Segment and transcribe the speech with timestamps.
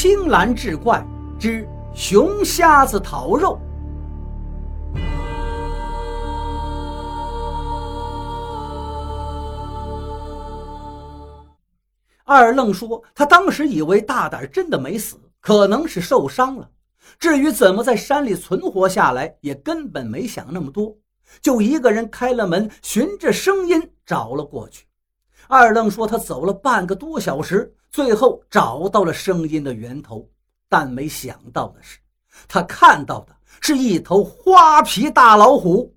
[0.00, 1.04] 青蓝志怪
[1.40, 3.58] 之熊瞎子讨肉。
[12.22, 16.70] 二愣说：“他当时以为大胆真的没死，可能是受伤了。
[17.18, 20.96] 至于怎么在山里存活下来，也根本没想那么多，
[21.42, 24.86] 就一个人开了门，循着声音找了过去。”
[25.50, 30.28] 二愣说：“他走了半个多小时，最后找到了声音的源头，
[30.68, 31.98] 但没想到的是，
[32.46, 35.94] 他看到的是一头花皮大老虎。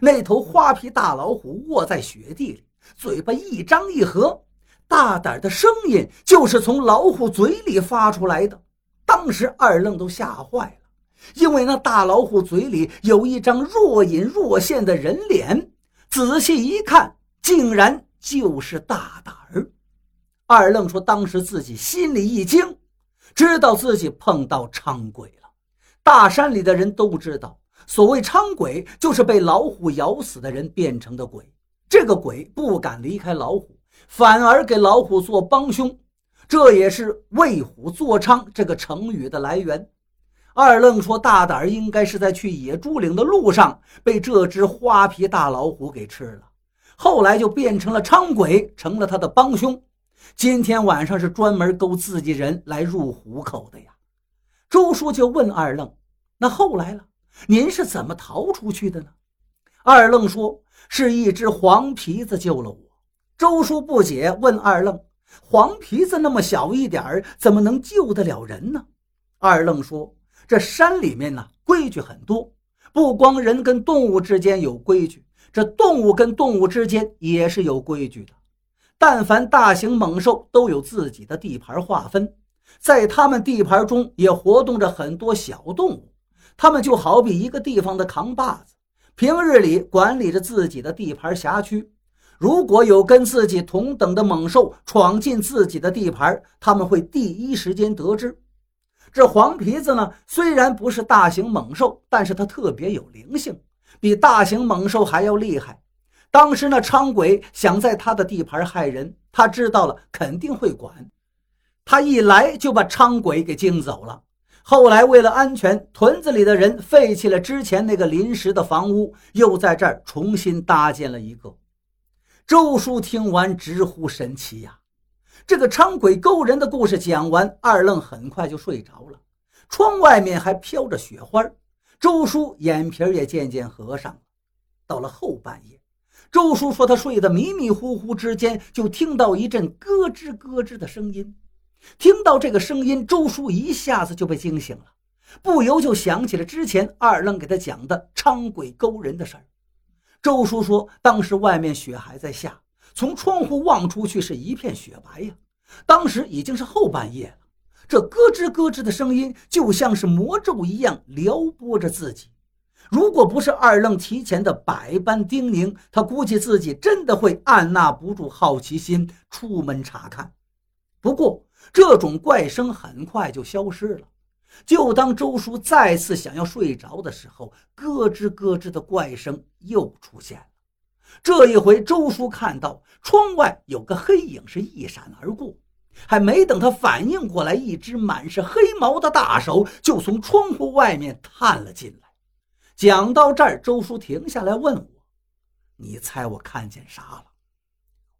[0.00, 2.64] 那头花皮大老虎卧在雪地里，
[2.96, 4.40] 嘴巴一张一合。”
[4.86, 8.60] 大胆的声音就是从老虎嘴里发出来的，
[9.06, 10.88] 当时二愣都吓坏了，
[11.34, 15.70] 因为那大老虎嘴里有一张若隐若现的人脸，
[16.10, 19.70] 仔细一看，竟然就是大胆儿。
[20.52, 22.76] 二愣说，当时自己心里一惊，
[23.36, 25.48] 知道自己碰到伥鬼了。
[26.02, 31.48] 大山里的人都知道，所谓伥鬼，就是被老虎咬死的人变成的鬼，
[31.88, 33.78] 这个鬼不敢离开老虎。
[34.08, 35.96] 反而给老虎做帮凶，
[36.48, 39.88] 这也是“为虎作伥”这个成语的来源。
[40.52, 46.42] 二愣说：“大胆应该是在去野猪岭的路上被这只花皮大老虎给吃了，
[46.96, 49.80] 后来就变成了伥鬼，成了他的帮凶。
[50.36, 53.94] 今天晚上是专门勾自己人来入虎口的呀。”
[54.70, 55.92] 周叔就问二愣
[56.38, 57.04] ：“那后来了？
[57.46, 59.08] 您是怎么逃出去的呢？”
[59.82, 62.78] 二愣说：“是一只黄皮子救了我。”
[63.36, 65.00] 周叔不解，问二愣
[65.42, 68.84] ：“黄皮子那么小一点儿，怎么能救得了人呢？”
[69.38, 70.14] 二愣说
[70.46, 72.52] ：“这山里面呢，规矩很多，
[72.92, 78.34] 不光人跟动物之间有规矩，这动物跟动物之间也是有规矩的。
[79.00, 82.34] 但凡大型猛兽都有自己的地盘划分，
[82.78, 86.12] 在他们地盘中也活动着很多小动物，
[86.54, 88.74] 他们就好比一个地方的扛把子，
[89.14, 91.90] 平日里管理着自己的地盘辖区。”
[92.36, 98.38] 如果有跟自己同等的猛兽闯进自己的地盘，他们会第一时间得知。
[99.10, 103.58] 这黄皮子呢，虽然不是大型猛兽，但是它特别有灵性，
[103.98, 105.79] 比大型猛兽还要厉害。
[106.30, 111.10] 当时那伥鬼想在他的地盘害人，他知道了肯定会管，
[111.84, 114.22] 他一来就把伥鬼给惊走了。
[114.62, 121.56] 后来为了安全，屯子里的人废弃了之前那个临时的房屋，又在这儿重新搭建了一个。
[122.46, 124.78] 周叔听完直呼神奇呀！
[125.46, 129.18] 这个伥鬼勾人的故事讲完，二愣很快就睡着了。
[129.68, 131.42] 窗外面还飘着雪花，
[131.98, 134.18] 周叔眼皮也渐渐合上了。
[134.86, 135.79] 到了后半夜，
[136.32, 141.34] 周叔说他睡得迷迷糊糊之间，就听到一阵咯吱咯吱的声音。
[141.98, 144.84] 听到这个声音，周叔一下子就被惊醒了，
[145.42, 149.44] 不由就想起了之前二愣给他讲的伥鬼勾人的事儿。
[150.22, 152.60] 周叔说：“当时外面雪还在下，
[152.94, 155.34] 从窗户望出去是一片雪白呀。
[155.84, 157.46] 当时已经是后半夜了，
[157.88, 162.28] 这咯吱咯吱的声音就像是魔咒一样撩拨着自己。
[162.90, 170.32] 如果不是二愣提前的百般叮咛，他估计自己真的会按捺不住好奇心出门查看。
[171.00, 174.06] 不过，这种怪声很快就消失了。”
[174.66, 180.44] 就当周叔再次想要睡着的时候，咯吱咯吱的怪声又出现了。
[181.22, 185.54] 这一回，周叔看到窗外有个黑影是一闪而过，
[186.08, 192.09] 还没等他反应过来，一只满是黑毛的大手就从窗户外面探了进来。
[192.80, 194.86] 讲到这儿，周叔停下来问我
[195.76, 197.26] ：“你猜我看见啥了？”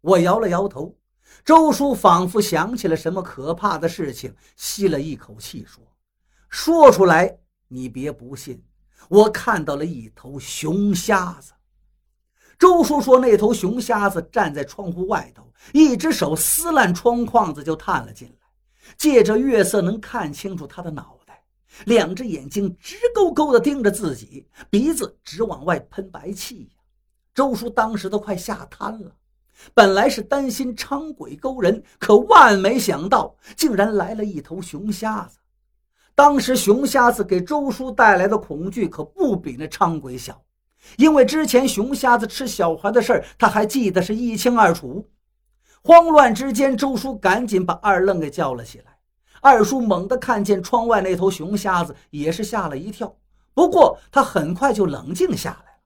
[0.01, 0.95] 我摇了摇头。
[1.43, 5.83] 周叔仿佛想起了什么可怕的事情，吸了一口气说。
[6.47, 7.39] 说出来，
[7.69, 8.63] 你别不信。
[9.09, 11.53] 我看到了一头熊瞎子。
[12.59, 18.47] 周叔说，那头熊瞎子站在窗户外头，一只手撕烂窗框子就探了进来，
[18.95, 21.20] 借着月色能看清楚他的脑袋，
[21.85, 26.77] 两只眼睛直勾勾地盯着自己，鼻子直往外喷白气呀。
[27.33, 29.11] 周叔当时都快吓瘫了。
[29.73, 35.37] 本来是担心伥鬼勾人，可万没想到，竟然来了一头熊瞎子。
[36.15, 40.43] 当时熊瞎子给周叔带来的恐惧可不比那伥鬼小，
[40.97, 45.07] 因为之前熊瞎子吃小孩的事儿，他还记得是一清二楚。
[45.83, 48.90] 慌乱之间，周叔赶紧把二愣给叫了起来。
[49.41, 53.13] 二叔猛地看见窗外那头熊瞎子，也是吓了一跳。
[53.53, 55.79] 不过他很快就冷静下来了，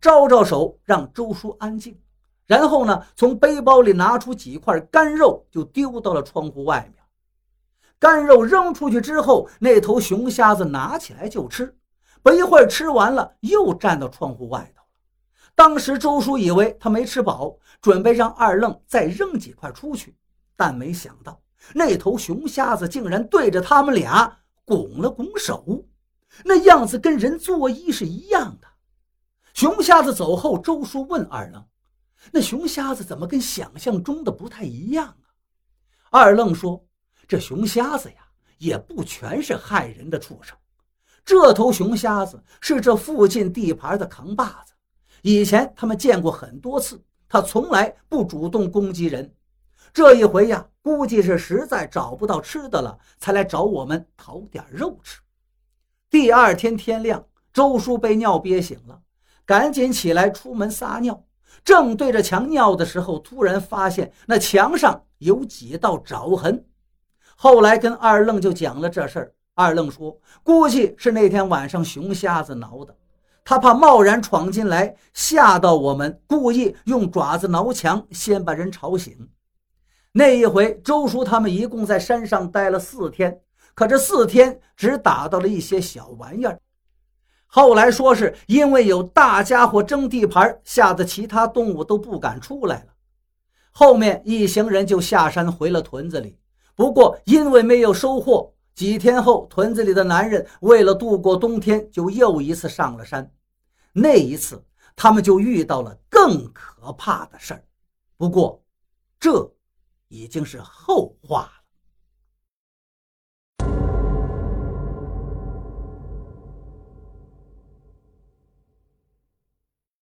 [0.00, 1.98] 招招手让周叔安静，
[2.46, 7.02] 然后呢，从背包里拿出几块干肉，就丢到了窗户外面。
[7.98, 11.76] 干肉扔出去之后，那头熊瞎子拿起来就吃，
[12.22, 14.84] 不一会儿吃完了，又站到窗户外头。
[15.54, 20.14] 当时周叔以为他没吃饱，准备让二愣再扔几块出去，
[20.54, 21.40] 但没想到
[21.74, 25.84] 那头熊瞎子竟然对着他们俩拱了拱手，
[26.44, 28.68] 那样子跟人作揖是一样的。
[29.54, 31.64] 熊瞎子走后，周叔问二愣
[32.32, 35.26] ：“那熊瞎子怎么跟想象中的不太一样啊？”
[36.10, 36.84] 二愣说。
[37.28, 38.16] 这熊瞎子呀，
[38.58, 40.56] 也不全是害人的畜生。
[41.24, 44.72] 这头熊瞎子是这附近地盘的扛把子，
[45.22, 49.32] 以前他们见过很多次，他从来不主动攻击人。
[49.92, 55.20] 这一回呀，估计是实在找不到吃的了，才来找我们讨点肉吃。
[56.08, 59.00] 第二天天亮，周叔被尿憋醒了，
[59.44, 61.24] 赶紧起来出门撒尿。
[61.64, 66.64] 正对着墙尿的时候，突然发现那墙上有几道爪痕。
[67.36, 72.96] 后来跟二愣就讲了这事儿，二愣说估计是那天晚上熊瞎子挠的，
[73.44, 79.28] 他怕贸然闯进来吓到我们，故意用爪子挠墙，先把人吵醒。
[80.12, 83.40] 那一回，周叔他们一共在山上待了四天，
[83.74, 86.60] 可这四天只打到了一些小玩意儿。
[87.46, 92.86] 后来说是因为有大家伙争地盘，吓得其他动物都不敢出来了。
[93.70, 96.36] 后面一行人就下山回了屯子里。
[96.74, 103.30] 不过，因为没有收获，几天后，屯子里的男人为了度过冬天，就又一次上了山。
[103.92, 104.64] 那一次，
[104.96, 107.62] 他们就遇到了更可怕的事儿。
[108.16, 108.60] 不过，
[109.18, 109.52] 这
[110.10, 111.59] 已经是后话。